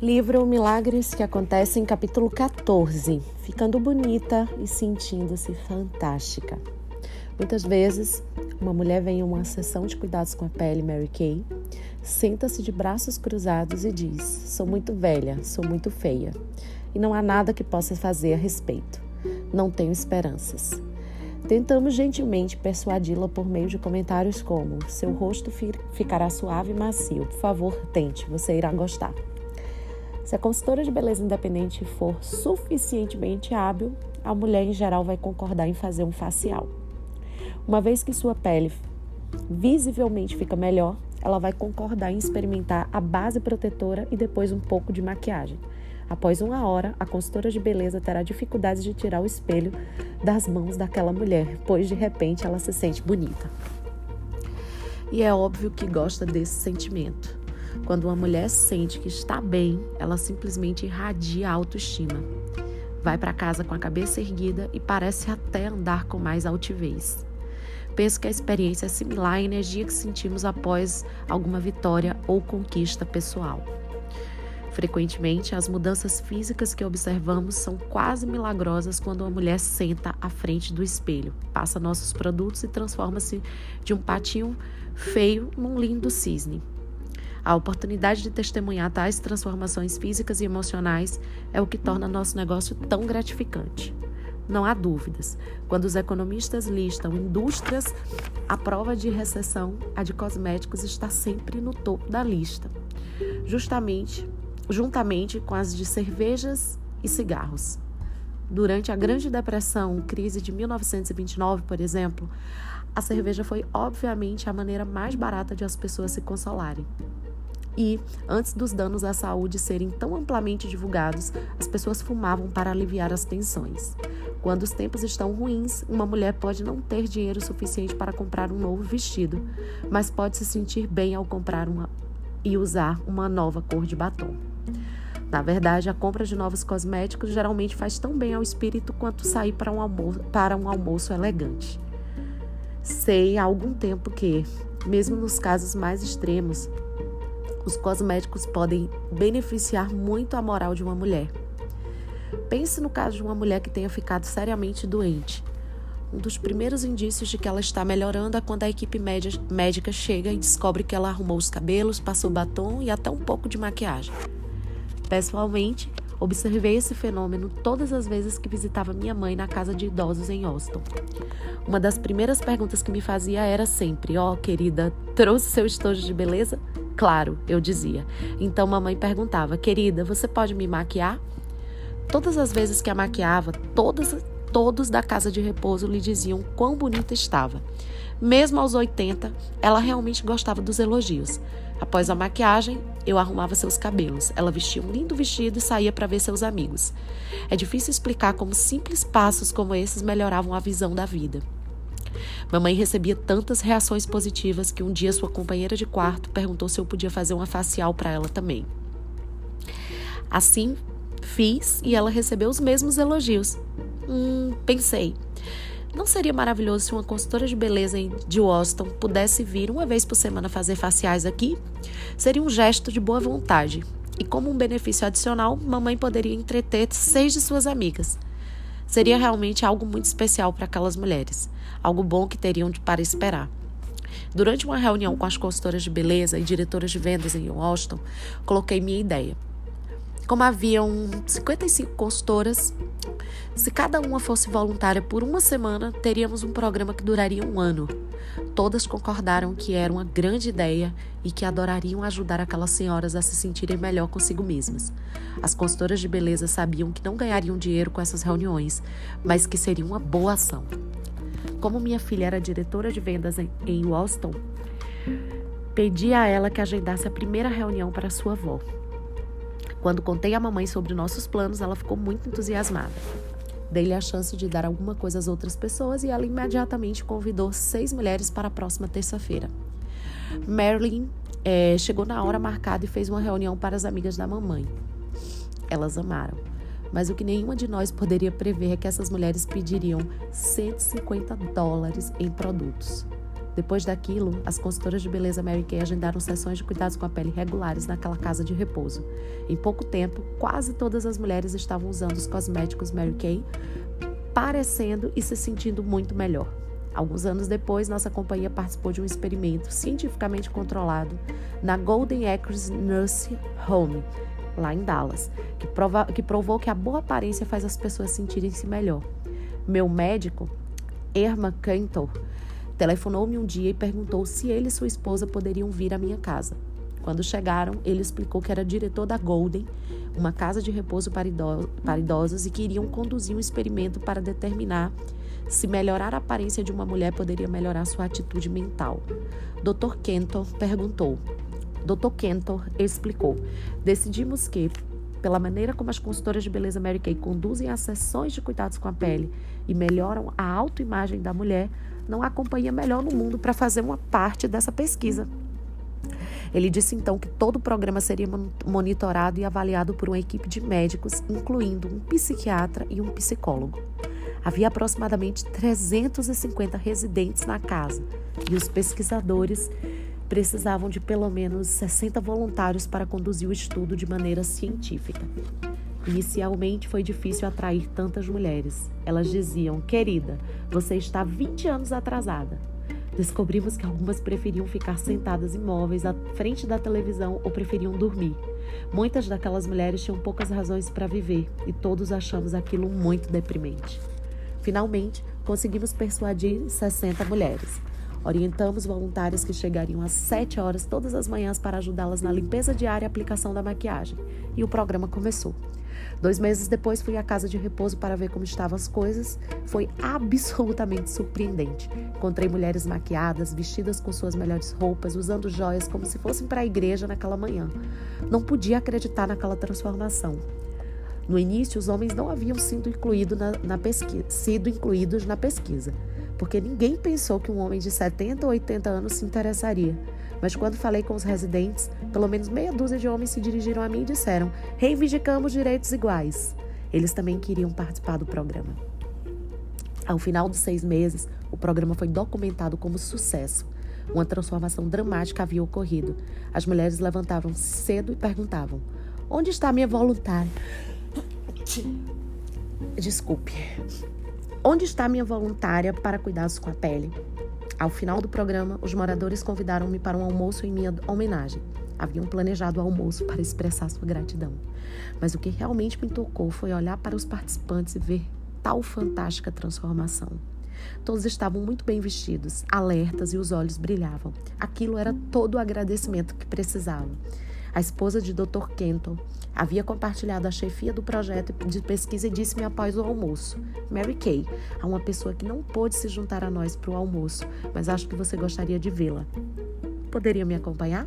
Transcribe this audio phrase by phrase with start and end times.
[0.00, 3.20] Livro Milagres que Acontecem, capítulo 14.
[3.42, 6.56] Ficando bonita e sentindo-se fantástica.
[7.36, 8.22] Muitas vezes,
[8.60, 11.44] uma mulher vem em uma sessão de cuidados com a pele Mary Kay,
[12.00, 16.30] senta-se de braços cruzados e diz: Sou muito velha, sou muito feia
[16.94, 19.02] e não há nada que possa fazer a respeito.
[19.52, 20.80] Não tenho esperanças.
[21.48, 25.50] Tentamos gentilmente persuadi-la por meio de comentários como: Seu rosto
[25.90, 27.26] ficará suave e macio.
[27.26, 29.12] Por favor, tente, você irá gostar.
[30.28, 35.66] Se a consultora de beleza independente for suficientemente hábil, a mulher em geral vai concordar
[35.66, 36.68] em fazer um facial.
[37.66, 38.70] Uma vez que sua pele
[39.48, 44.92] visivelmente fica melhor, ela vai concordar em experimentar a base protetora e depois um pouco
[44.92, 45.58] de maquiagem.
[46.10, 49.72] Após uma hora, a consultora de beleza terá dificuldades de tirar o espelho
[50.22, 53.50] das mãos daquela mulher, pois de repente ela se sente bonita.
[55.10, 57.37] E é óbvio que gosta desse sentimento.
[57.88, 62.22] Quando uma mulher sente que está bem, ela simplesmente irradia a autoestima.
[63.02, 67.24] Vai para casa com a cabeça erguida e parece até andar com mais altivez.
[67.96, 73.06] Penso que a experiência é similar à energia que sentimos após alguma vitória ou conquista
[73.06, 73.64] pessoal.
[74.70, 80.74] Frequentemente, as mudanças físicas que observamos são quase milagrosas quando uma mulher senta à frente
[80.74, 83.40] do espelho, passa nossos produtos e transforma-se
[83.82, 84.54] de um patinho
[84.94, 86.62] feio num lindo cisne.
[87.48, 91.18] A oportunidade de testemunhar tais transformações físicas e emocionais
[91.50, 93.96] é o que torna nosso negócio tão gratificante.
[94.46, 95.38] Não há dúvidas.
[95.66, 97.86] Quando os economistas listam indústrias,
[98.46, 102.70] a prova de recessão, a de cosméticos, está sempre no topo da lista.
[103.46, 104.28] Justamente,
[104.68, 107.78] juntamente com as de cervejas e cigarros.
[108.50, 112.28] Durante a Grande Depressão, crise de 1929, por exemplo,
[112.94, 116.86] a cerveja foi obviamente a maneira mais barata de as pessoas se consolarem.
[117.78, 123.12] E, antes dos danos à saúde serem tão amplamente divulgados, as pessoas fumavam para aliviar
[123.12, 123.96] as tensões.
[124.42, 128.58] Quando os tempos estão ruins, uma mulher pode não ter dinheiro suficiente para comprar um
[128.58, 129.40] novo vestido,
[129.88, 131.88] mas pode se sentir bem ao comprar uma
[132.44, 134.34] e usar uma nova cor de batom.
[135.30, 139.52] Na verdade, a compra de novos cosméticos geralmente faz tão bem ao espírito quanto sair
[139.52, 139.78] para um
[140.32, 141.78] para um almoço elegante.
[142.82, 144.44] Sei há algum tempo que,
[144.84, 146.68] mesmo nos casos mais extremos,
[147.68, 151.28] os cosméticos podem beneficiar muito a moral de uma mulher.
[152.48, 155.44] Pense no caso de uma mulher que tenha ficado seriamente doente.
[156.10, 160.32] Um dos primeiros indícios de que ela está melhorando é quando a equipe médica chega
[160.32, 164.14] e descobre que ela arrumou os cabelos, passou batom e até um pouco de maquiagem.
[165.06, 170.28] Pessoalmente, observei esse fenômeno todas as vezes que visitava minha mãe na casa de idosos
[170.30, 170.80] em Austin.
[171.66, 176.02] Uma das primeiras perguntas que me fazia era sempre: Ó, oh, querida, trouxe seu estojo
[176.02, 176.58] de beleza?
[176.96, 178.04] Claro, eu dizia.
[178.40, 181.20] Então mamãe perguntava: Querida, você pode me maquiar?
[182.08, 184.16] Todas as vezes que a maquiava, todas,
[184.50, 187.62] todos da casa de repouso lhe diziam quão bonita estava.
[188.20, 191.40] Mesmo aos 80, ela realmente gostava dos elogios.
[191.80, 194.32] Após a maquiagem, eu arrumava seus cabelos.
[194.34, 196.92] Ela vestia um lindo vestido e saía para ver seus amigos.
[197.48, 201.40] É difícil explicar como simples passos como esses melhoravam a visão da vida.
[202.50, 206.84] Mamãe recebia tantas reações positivas que um dia sua companheira de quarto perguntou se eu
[206.84, 208.66] podia fazer uma facial para ela também.
[210.30, 210.76] Assim,
[211.22, 213.56] fiz e ela recebeu os mesmos elogios.
[214.08, 215.14] Hum, pensei.
[215.94, 220.14] Não seria maravilhoso se uma consultora de beleza de Washington pudesse vir uma vez por
[220.14, 221.56] semana fazer faciais aqui?
[222.16, 223.82] Seria um gesto de boa vontade.
[224.18, 228.18] E como um benefício adicional, mamãe poderia entreter seis de suas amigas.
[228.86, 231.48] Seria realmente algo muito especial para aquelas mulheres,
[231.82, 233.48] algo bom que teriam para esperar.
[234.34, 237.98] Durante uma reunião com as consultoras de beleza e diretoras de vendas em Washington,
[238.44, 239.36] coloquei minha ideia.
[240.28, 242.74] Como haviam 55 consultoras,
[243.54, 247.88] se cada uma fosse voluntária por uma semana, teríamos um programa que duraria um ano.
[248.54, 250.94] Todas concordaram que era uma grande ideia
[251.24, 254.92] e que adorariam ajudar aquelas senhoras a se sentirem melhor consigo mesmas.
[255.42, 258.82] As consultoras de beleza sabiam que não ganhariam dinheiro com essas reuniões,
[259.24, 260.62] mas que seria uma boa ação.
[261.58, 264.34] Como minha filha era diretora de vendas em, Washington,
[265.74, 268.60] pedi a ela que agendasse a primeira reunião para sua avó.
[269.80, 272.92] Quando contei à mamãe sobre nossos planos, ela ficou muito entusiasmada.
[273.70, 277.92] Dei-lhe a chance de dar alguma coisa às outras pessoas e ela imediatamente convidou seis
[277.92, 279.48] mulheres para a próxima terça-feira.
[280.46, 281.08] Marilyn
[281.44, 284.66] é, chegou na hora marcada e fez uma reunião para as amigas da mamãe.
[285.70, 286.38] Elas amaram.
[286.90, 290.00] Mas o que nenhuma de nós poderia prever é que essas mulheres pediriam
[290.32, 293.06] 150 dólares em produtos.
[293.58, 297.32] Depois daquilo, as consultoras de beleza Mary Kay agendaram sessões de cuidados com a pele
[297.34, 299.04] regulares naquela casa de repouso.
[299.48, 303.44] Em pouco tempo, quase todas as mulheres estavam usando os cosméticos Mary Kay,
[304.32, 306.46] parecendo e se sentindo muito melhor.
[306.94, 311.18] Alguns anos depois, nossa companhia participou de um experimento cientificamente controlado
[311.60, 313.36] na Golden Acres Nurse
[313.68, 314.04] Home,
[314.56, 318.68] lá em Dallas, que, prova que provou que a boa aparência faz as pessoas sentirem-se
[318.68, 319.02] melhor.
[319.66, 320.48] Meu médico,
[321.12, 322.08] Irma Cantor,
[322.78, 326.56] telefonou-me um dia e perguntou se ele e sua esposa poderiam vir à minha casa.
[327.02, 329.66] Quando chegaram, ele explicou que era diretor da Golden,
[330.16, 331.28] uma casa de repouso para
[331.98, 334.92] idosos, e que iriam conduzir um experimento para determinar
[335.48, 339.00] se melhorar a aparência de uma mulher poderia melhorar sua atitude mental.
[339.62, 339.96] Dr.
[340.02, 341.18] Kenton perguntou.
[341.86, 342.10] Dr.
[342.14, 343.34] Kenton explicou.
[343.82, 344.70] Decidimos que,
[345.22, 348.88] pela maneira como as consultoras de beleza Mary Kay conduzem as sessões de cuidados com
[348.88, 349.32] a pele
[349.66, 351.70] e melhoram a autoimagem da mulher,
[352.08, 355.28] não há companhia melhor no mundo para fazer uma parte dessa pesquisa.
[356.54, 358.26] Ele disse então que todo o programa seria
[358.64, 363.78] monitorado e avaliado por uma equipe de médicos, incluindo um psiquiatra e um psicólogo.
[364.44, 368.02] Havia aproximadamente 350 residentes na casa
[368.50, 369.70] e os pesquisadores
[370.28, 375.20] precisavam de pelo menos 60 voluntários para conduzir o estudo de maneira científica.
[376.06, 378.90] Inicialmente foi difícil atrair tantas mulheres.
[379.04, 380.38] Elas diziam: Querida,
[380.70, 382.58] você está 20 anos atrasada.
[383.16, 388.34] Descobrimos que algumas preferiam ficar sentadas imóveis à frente da televisão ou preferiam dormir.
[388.92, 394.00] Muitas daquelas mulheres tinham poucas razões para viver e todos achamos aquilo muito deprimente.
[394.62, 397.80] Finalmente, conseguimos persuadir 60 mulheres.
[398.24, 403.06] Orientamos voluntárias que chegariam às 7 horas todas as manhãs para ajudá-las na limpeza diária
[403.06, 404.18] e aplicação da maquiagem.
[404.56, 405.54] E o programa começou.
[406.20, 409.38] Dois meses depois fui à casa de repouso para ver como estavam as coisas.
[409.66, 411.88] Foi absolutamente surpreendente.
[412.16, 416.66] Encontrei mulheres maquiadas, vestidas com suas melhores roupas, usando joias como se fossem para a
[416.66, 417.68] igreja naquela manhã.
[418.30, 420.38] Não podia acreditar naquela transformação.
[421.28, 425.92] No início, os homens não haviam sido, incluído na, na pesquisa, sido incluídos na pesquisa,
[426.38, 429.98] porque ninguém pensou que um homem de 70 ou 80 anos se interessaria.
[430.40, 433.88] Mas quando falei com os residentes, pelo menos meia dúzia de homens se dirigiram a
[433.88, 436.54] mim e disseram: reivindicamos direitos iguais.
[436.92, 438.74] Eles também queriam participar do programa.
[440.06, 443.66] Ao final dos seis meses, o programa foi documentado como sucesso.
[444.14, 446.16] Uma transformação dramática havia ocorrido.
[446.54, 448.80] As mulheres levantavam cedo e perguntavam:
[449.28, 450.50] Onde está minha voluntária?
[452.96, 453.52] Desculpe.
[454.62, 457.12] Onde está minha voluntária para cuidados com a pele?
[457.78, 461.62] Ao final do programa, os moradores convidaram-me para um almoço em minha homenagem.
[461.96, 464.52] Haviam planejado o almoço para expressar sua gratidão.
[465.20, 468.26] Mas o que realmente me tocou foi olhar para os participantes e ver
[468.60, 470.28] tal fantástica transformação.
[471.04, 474.32] Todos estavam muito bem vestidos, alertas e os olhos brilhavam.
[474.58, 477.10] Aquilo era todo o agradecimento que precisavam.
[477.74, 478.68] A esposa de Dr.
[478.76, 479.16] Kenton
[479.54, 483.58] havia compartilhado a chefia do projeto de pesquisa e disse-me após o almoço:
[483.90, 484.46] Mary Kay,
[484.80, 488.08] há uma pessoa que não pôde se juntar a nós para o almoço, mas acho
[488.08, 489.26] que você gostaria de vê-la.
[490.10, 491.06] Poderia me acompanhar?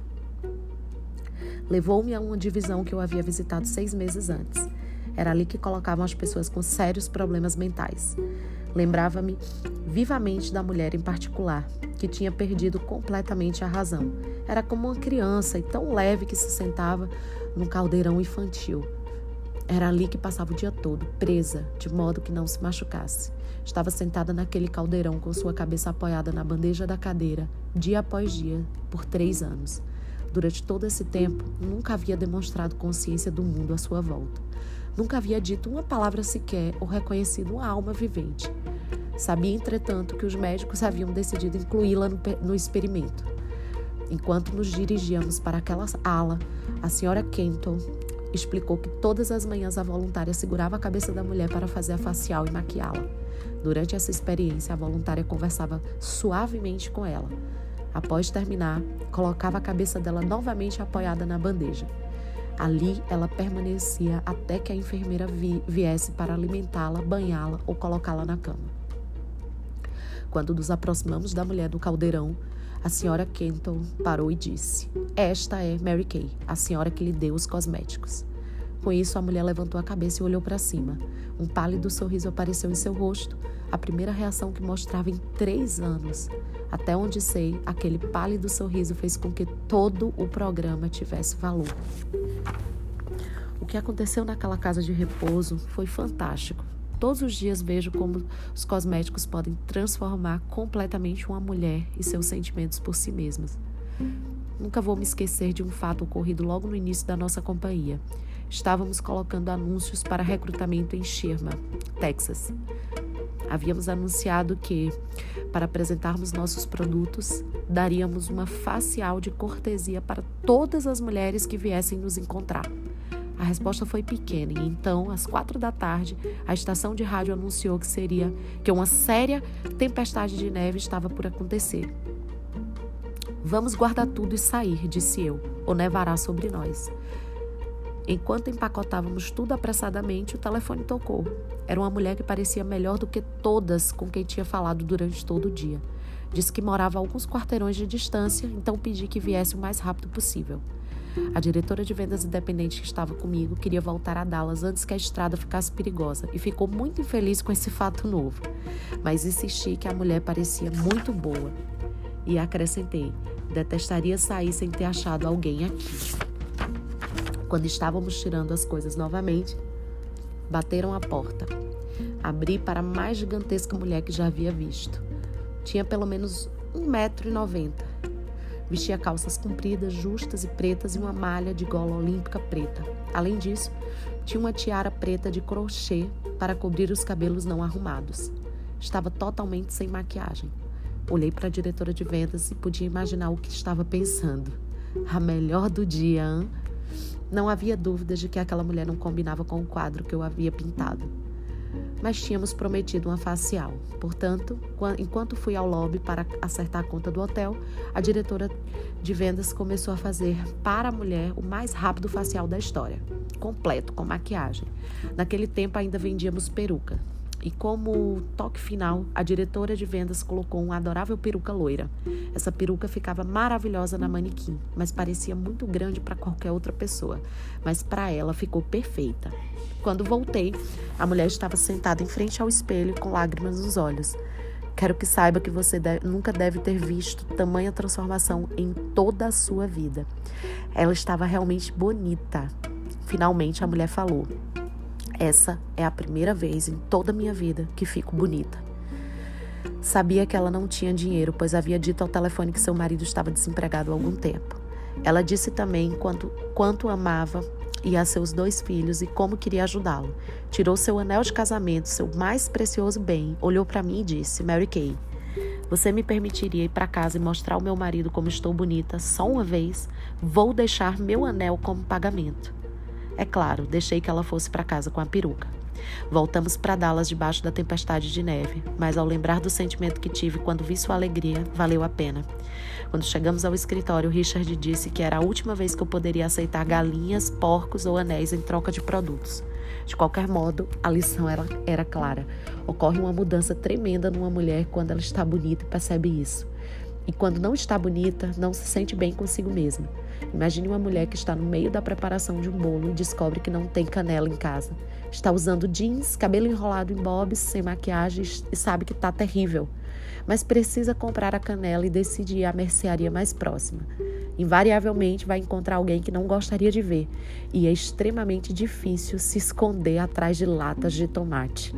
[1.69, 4.67] Levou-me a uma divisão que eu havia visitado seis meses antes.
[5.15, 8.15] Era ali que colocavam as pessoas com sérios problemas mentais.
[8.73, 9.37] Lembrava-me
[9.85, 14.11] vivamente da mulher em particular, que tinha perdido completamente a razão.
[14.47, 17.09] Era como uma criança e tão leve que se sentava
[17.55, 18.85] num caldeirão infantil.
[19.67, 23.31] Era ali que passava o dia todo, presa, de modo que não se machucasse.
[23.63, 28.59] Estava sentada naquele caldeirão com sua cabeça apoiada na bandeja da cadeira, dia após dia,
[28.89, 29.81] por três anos.
[30.33, 34.41] Durante todo esse tempo, nunca havia demonstrado consciência do mundo à sua volta.
[34.95, 38.51] Nunca havia dito uma palavra sequer ou reconhecido uma alma vivente.
[39.17, 43.23] Sabia, entretanto, que os médicos haviam decidido incluí-la no, no experimento.
[44.09, 46.37] Enquanto nos dirigíamos para aquela ala,
[46.81, 47.77] a senhora Kenton
[48.33, 51.97] explicou que todas as manhãs a voluntária segurava a cabeça da mulher para fazer a
[51.97, 53.05] facial e maquiá-la.
[53.63, 57.29] Durante essa experiência, a voluntária conversava suavemente com ela.
[57.93, 58.81] Após terminar,
[59.11, 61.87] colocava a cabeça dela novamente apoiada na bandeja.
[62.57, 68.37] Ali ela permanecia até que a enfermeira vi viesse para alimentá-la, banhá-la ou colocá-la na
[68.37, 68.81] cama.
[70.29, 72.35] Quando nos aproximamos da mulher do caldeirão,
[72.83, 77.35] a senhora Kenton parou e disse: Esta é Mary Kay, a senhora que lhe deu
[77.35, 78.25] os cosméticos.
[78.83, 80.97] Com isso, a mulher levantou a cabeça e olhou para cima.
[81.39, 83.37] Um pálido sorriso apareceu em seu rosto,
[83.71, 86.29] a primeira reação que mostrava em três anos.
[86.71, 91.67] Até onde sei, aquele pálido sorriso fez com que todo o programa tivesse valor.
[93.59, 96.63] O que aconteceu naquela casa de repouso foi fantástico.
[96.99, 98.23] todos os dias vejo como
[98.53, 103.57] os cosméticos podem transformar completamente uma mulher e seus sentimentos por si mesmas.
[104.59, 107.99] Nunca vou me esquecer de um fato ocorrido logo no início da nossa companhia.
[108.47, 111.57] Estávamos colocando anúncios para recrutamento em Sherman,
[111.99, 112.53] Texas.
[113.49, 114.91] Havíamos anunciado que,
[115.51, 121.97] para apresentarmos nossos produtos, daríamos uma facial de cortesia para todas as mulheres que viessem
[121.97, 122.65] nos encontrar.
[123.37, 127.79] A resposta foi pequena e então, às quatro da tarde, a estação de rádio anunciou
[127.79, 128.31] que seria
[128.63, 129.41] que uma séria
[129.79, 131.91] tempestade de neve estava por acontecer.
[133.43, 136.91] Vamos guardar tudo e sair, disse eu, ou nevará sobre nós.
[138.07, 141.25] Enquanto empacotávamos tudo apressadamente, o telefone tocou.
[141.67, 145.47] Era uma mulher que parecia melhor do que todas com quem tinha falado durante todo
[145.47, 145.81] o dia.
[146.33, 150.07] Disse que morava a alguns quarteirões de distância, então pedi que viesse o mais rápido
[150.07, 150.61] possível.
[151.35, 154.97] A diretora de vendas independente que estava comigo queria voltar a Dallas antes que a
[154.97, 158.41] estrada ficasse perigosa e ficou muito infeliz com esse fato novo.
[159.03, 161.51] Mas insisti que a mulher parecia muito boa
[162.25, 163.11] e acrescentei:
[163.53, 166.30] detestaria sair sem ter achado alguém aqui.
[167.51, 169.57] Quando estávamos tirando as coisas novamente,
[170.49, 171.45] bateram a porta.
[172.23, 175.03] Abri para a mais gigantesca mulher que já havia visto.
[175.65, 177.83] Tinha pelo menos um metro e noventa.
[178.69, 182.83] Vestia calças compridas, justas e pretas e uma malha de gola olímpica preta.
[183.13, 183.69] Além disso,
[184.23, 186.07] tinha uma tiara preta de crochê
[186.39, 188.31] para cobrir os cabelos não arrumados.
[188.79, 190.49] Estava totalmente sem maquiagem.
[191.09, 194.53] Olhei para a diretora de vendas e podia imaginar o que estava pensando.
[195.09, 196.49] A melhor do dia, hein?
[197.31, 200.51] Não havia dúvidas de que aquela mulher não combinava com o quadro que eu havia
[200.51, 201.05] pintado.
[202.01, 203.73] Mas tínhamos prometido uma facial.
[203.99, 204.59] Portanto,
[204.97, 207.55] enquanto fui ao lobby para acertar a conta do hotel,
[207.93, 208.49] a diretora
[209.01, 213.01] de vendas começou a fazer para a mulher o mais rápido facial da história,
[213.39, 214.67] completo, com maquiagem.
[215.15, 216.99] Naquele tempo ainda vendíamos peruca.
[217.43, 221.89] E como toque final, a diretora de vendas colocou uma adorável peruca loira.
[222.35, 227.19] Essa peruca ficava maravilhosa na manequim, mas parecia muito grande para qualquer outra pessoa.
[227.65, 229.31] Mas para ela ficou perfeita.
[229.81, 230.53] Quando voltei,
[230.99, 234.15] a mulher estava sentada em frente ao espelho com lágrimas nos olhos.
[234.75, 239.31] Quero que saiba que você deve, nunca deve ter visto tamanha transformação em toda a
[239.31, 240.05] sua vida.
[240.73, 242.47] Ela estava realmente bonita.
[243.05, 244.27] Finalmente a mulher falou.
[245.21, 248.57] Essa é a primeira vez em toda a minha vida que fico bonita.
[249.79, 253.29] Sabia que ela não tinha dinheiro, pois havia dito ao telefone que seu marido estava
[253.29, 254.59] desempregado há algum tempo.
[255.03, 257.45] Ela disse também quanto, quanto amava
[257.83, 260.15] e a seus dois filhos e como queria ajudá-lo.
[260.49, 264.65] Tirou seu anel de casamento, seu mais precioso bem, olhou para mim e disse: Mary
[264.65, 264.97] Kay,
[265.69, 269.29] você me permitiria ir para casa e mostrar ao meu marido como estou bonita só
[269.29, 269.87] uma vez?
[270.19, 272.60] Vou deixar meu anel como pagamento.
[273.17, 275.47] É claro, deixei que ela fosse para casa com a peruca.
[276.09, 280.39] Voltamos para Dallas debaixo da tempestade de neve, mas ao lembrar do sentimento que tive
[280.39, 282.23] quando vi sua alegria, valeu a pena.
[282.89, 286.65] Quando chegamos ao escritório, Richard disse que era a última vez que eu poderia aceitar
[286.65, 289.43] galinhas, porcos ou anéis em troca de produtos.
[289.85, 292.27] De qualquer modo, a lição era, era clara.
[292.67, 296.47] Ocorre uma mudança tremenda numa mulher quando ela está bonita e percebe isso.
[297.07, 299.87] E quando não está bonita, não se sente bem consigo mesma.
[300.33, 303.49] Imagine uma mulher que está no meio da preparação de um bolo e descobre que
[303.49, 304.71] não tem canela em casa.
[305.11, 309.67] Está usando jeans, cabelo enrolado em bobs, sem maquiagem e sabe que está terrível.
[310.25, 313.81] Mas precisa comprar a canela e decidir a mercearia mais próxima.
[314.37, 317.07] Invariavelmente vai encontrar alguém que não gostaria de ver,
[317.53, 321.75] e é extremamente difícil se esconder atrás de latas de tomate.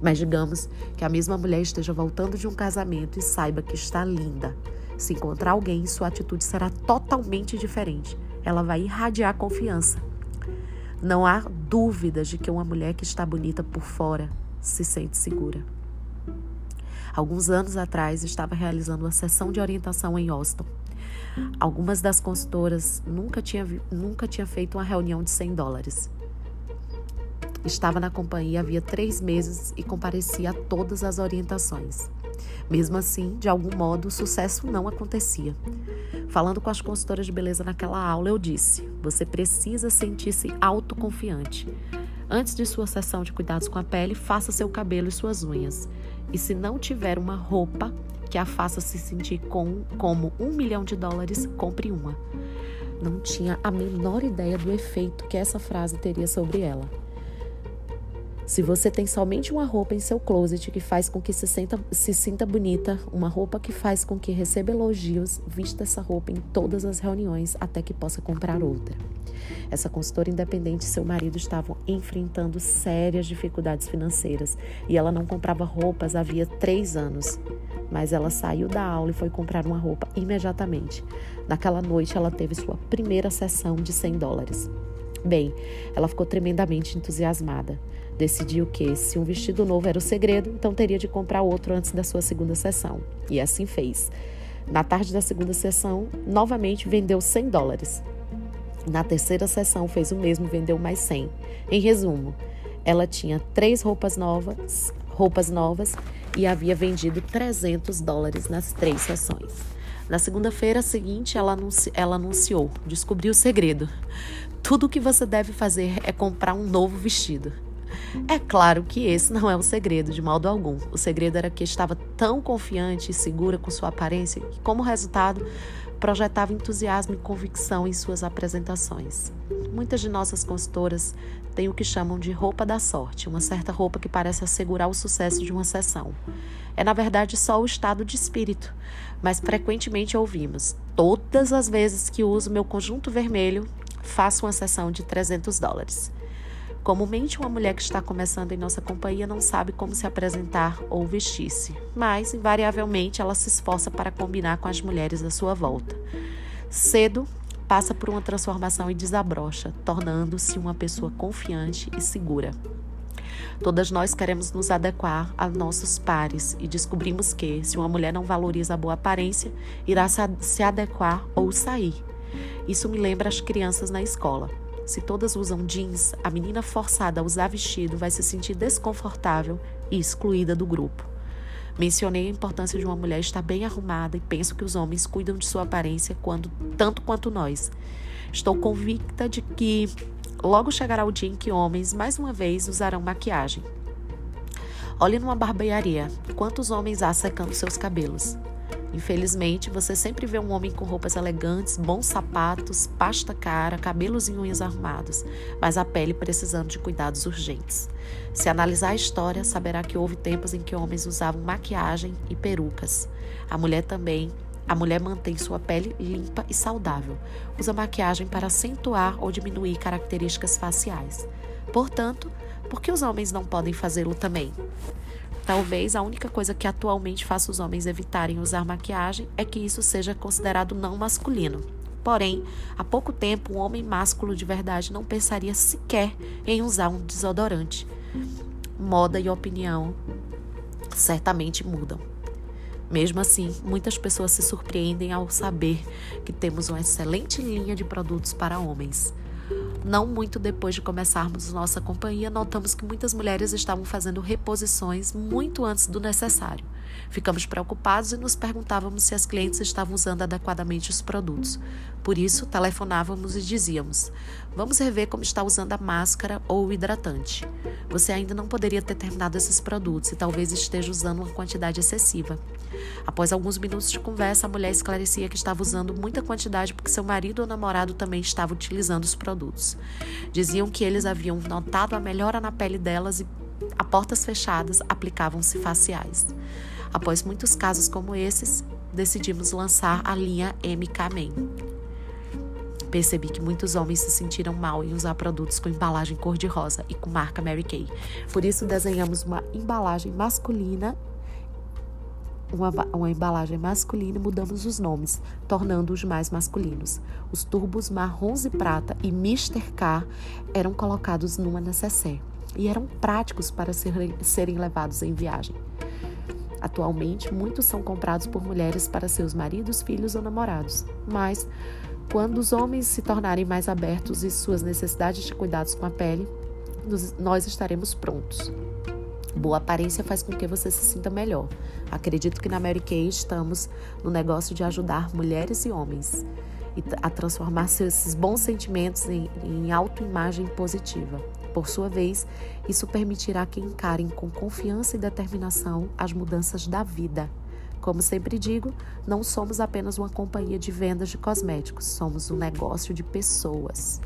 [0.00, 4.04] Mas digamos que a mesma mulher esteja voltando de um casamento e saiba que está
[4.04, 4.56] linda.
[4.98, 8.18] Se encontrar alguém, sua atitude será totalmente diferente.
[8.44, 10.02] Ela vai irradiar confiança.
[11.00, 14.28] Não há dúvidas de que uma mulher que está bonita por fora
[14.60, 15.64] se sente segura.
[17.14, 20.64] Alguns anos atrás, estava realizando uma sessão de orientação em Austin.
[21.60, 26.10] Algumas das consultoras nunca tinham nunca tinha feito uma reunião de 100 dólares.
[27.64, 32.10] Estava na companhia havia três meses e comparecia a todas as orientações.
[32.70, 35.54] Mesmo assim, de algum modo, o sucesso não acontecia.
[36.28, 41.68] Falando com as consultoras de beleza naquela aula, eu disse: você precisa sentir-se autoconfiante.
[42.30, 45.88] Antes de sua sessão de cuidados com a pele, faça seu cabelo e suas unhas.
[46.30, 47.92] E se não tiver uma roupa
[48.28, 52.14] que a faça se sentir com, como um milhão de dólares, compre uma.
[53.02, 56.88] Não tinha a menor ideia do efeito que essa frase teria sobre ela.
[58.48, 61.78] Se você tem somente uma roupa em seu closet que faz com que se, senta,
[61.92, 66.36] se sinta bonita, uma roupa que faz com que receba elogios, vista essa roupa em
[66.36, 68.96] todas as reuniões até que possa comprar outra.
[69.70, 74.56] Essa consultora independente e seu marido estavam enfrentando sérias dificuldades financeiras
[74.88, 77.38] e ela não comprava roupas havia três anos.
[77.90, 81.04] Mas ela saiu da aula e foi comprar uma roupa imediatamente.
[81.46, 84.70] Naquela noite, ela teve sua primeira sessão de 100 dólares.
[85.24, 85.52] Bem,
[85.94, 87.78] ela ficou tremendamente entusiasmada.
[88.16, 91.92] Decidiu que, se um vestido novo era o segredo, então teria de comprar outro antes
[91.92, 93.00] da sua segunda sessão.
[93.30, 94.10] E assim fez.
[94.70, 98.02] Na tarde da segunda sessão, novamente vendeu 100 dólares.
[98.90, 101.30] Na terceira sessão, fez o mesmo vendeu mais 100.
[101.70, 102.34] Em resumo,
[102.84, 105.94] ela tinha três roupas novas, roupas novas
[106.36, 109.52] e havia vendido 300 dólares nas três sessões.
[110.08, 113.88] Na segunda-feira seguinte, ela, anunci ela anunciou: descobriu o segredo.
[114.62, 117.52] Tudo o que você deve fazer é comprar um novo vestido.
[118.26, 120.78] É claro que esse não é o segredo, de modo algum.
[120.90, 125.46] O segredo era que estava tão confiante e segura com sua aparência que, como resultado,
[126.00, 129.32] projetava entusiasmo e convicção em suas apresentações.
[129.72, 131.14] Muitas de nossas consultoras
[131.58, 134.94] têm o que chamam de roupa da sorte, uma certa roupa que parece assegurar o
[134.94, 136.14] sucesso de uma sessão.
[136.76, 138.72] É, na verdade, só o estado de espírito,
[139.20, 143.68] mas frequentemente ouvimos: todas as vezes que uso meu conjunto vermelho,
[144.00, 146.12] faça uma sessão de 300 dólares.
[146.84, 151.04] Comumente, uma mulher que está começando em nossa companhia não sabe como se apresentar ou
[151.08, 155.96] vestir-se, mas, invariavelmente, ela se esforça para combinar com as mulheres à sua volta.
[156.70, 157.26] Cedo,
[157.68, 162.50] passa por uma transformação e desabrocha, tornando-se uma pessoa confiante e segura.
[163.62, 168.24] Todas nós queremos nos adequar a nossos pares e descobrimos que, se uma mulher não
[168.24, 169.52] valoriza a boa aparência,
[169.86, 171.94] irá se adequar ou sair.
[172.66, 174.48] Isso me lembra as crianças na escola.
[174.86, 179.60] Se todas usam jeans, a menina forçada a usar vestido vai se sentir desconfortável
[179.90, 181.17] e excluída do grupo.
[181.78, 185.36] Mencionei a importância de uma mulher estar bem arrumada e penso que os homens cuidam
[185.36, 187.70] de sua aparência quando, tanto quanto nós.
[188.32, 189.88] Estou convicta de que
[190.42, 193.62] logo chegará o dia em que homens, mais uma vez, usarão maquiagem.
[194.98, 198.36] Olhe numa barbearia, quantos homens há secando seus cabelos?
[198.92, 204.32] Infelizmente, você sempre vê um homem com roupas elegantes, bons sapatos, pasta cara, cabelos e
[204.32, 205.24] unhas arrumados,
[205.60, 207.88] mas a pele precisando de cuidados urgentes.
[208.32, 213.08] Se analisar a história, saberá que houve tempos em que homens usavam maquiagem e perucas.
[213.50, 214.30] A mulher também.
[214.66, 217.16] A mulher mantém sua pele limpa e saudável.
[217.58, 221.26] Usa maquiagem para acentuar ou diminuir características faciais.
[221.72, 222.30] Portanto,
[222.68, 224.52] por que os homens não podem fazê-lo também?
[225.48, 229.80] Talvez a única coisa que atualmente faça os homens evitarem usar maquiagem é que isso
[229.80, 231.62] seja considerado não masculino.
[232.04, 232.44] Porém,
[232.76, 236.14] há pouco tempo, um homem másculo de verdade não pensaria sequer
[236.46, 237.86] em usar um desodorante.
[238.78, 239.94] Moda e opinião
[240.94, 241.98] certamente mudam.
[242.90, 245.82] Mesmo assim, muitas pessoas se surpreendem ao saber
[246.26, 249.14] que temos uma excelente linha de produtos para homens.
[249.84, 255.64] Não muito depois de começarmos nossa companhia, notamos que muitas mulheres estavam fazendo reposições muito
[255.64, 256.64] antes do necessário.
[257.10, 261.58] Ficamos preocupados e nos perguntávamos se as clientes estavam usando adequadamente os produtos.
[262.02, 264.12] Por isso, telefonávamos e dizíamos:
[264.54, 267.46] Vamos rever como está usando a máscara ou o hidratante.
[267.88, 272.38] Você ainda não poderia ter terminado esses produtos e talvez esteja usando uma quantidade excessiva.
[273.06, 277.04] Após alguns minutos de conversa, a mulher esclarecia que estava usando muita quantidade porque seu
[277.04, 279.67] marido ou namorado também estava utilizando os produtos.
[280.32, 283.26] Diziam que eles haviam notado a melhora na pele delas e,
[283.76, 286.26] a portas fechadas, aplicavam-se faciais.
[286.92, 291.32] Após muitos casos como esses, decidimos lançar a linha MK Men.
[292.90, 297.10] Percebi que muitos homens se sentiram mal em usar produtos com embalagem cor-de-rosa e com
[297.10, 297.86] marca Mary Kay.
[298.32, 300.96] Por isso, desenhamos uma embalagem masculina
[302.52, 307.00] uma, uma, embalagem masculina e mudamos os nomes, tornando-os mais masculinos.
[307.30, 309.60] Os turbos marrons e prata e Mr.
[309.72, 310.04] K
[310.54, 312.20] eram colocados numa necessaire
[312.56, 315.54] e eram práticos para ser, serem levados em viagem.
[316.60, 321.46] Atualmente, muitos são comprados por mulheres para seus maridos, filhos ou namorados, mas
[322.10, 326.26] quando os homens se tornarem mais abertos e suas necessidades de cuidados com a pele,
[327.18, 328.50] nós estaremos prontos.
[329.38, 331.48] Boa aparência faz com que você se sinta melhor.
[331.92, 333.70] Acredito que na Mary Kay estamos
[334.02, 336.26] no negócio de ajudar mulheres e homens
[337.00, 341.18] a transformar esses bons sentimentos em, em autoimagem positiva.
[341.54, 342.26] Por sua vez,
[342.68, 347.30] isso permitirá que encarem com confiança e determinação as mudanças da vida.
[347.80, 348.74] Como sempre digo,
[349.06, 354.00] não somos apenas uma companhia de vendas de cosméticos, somos um negócio de pessoas.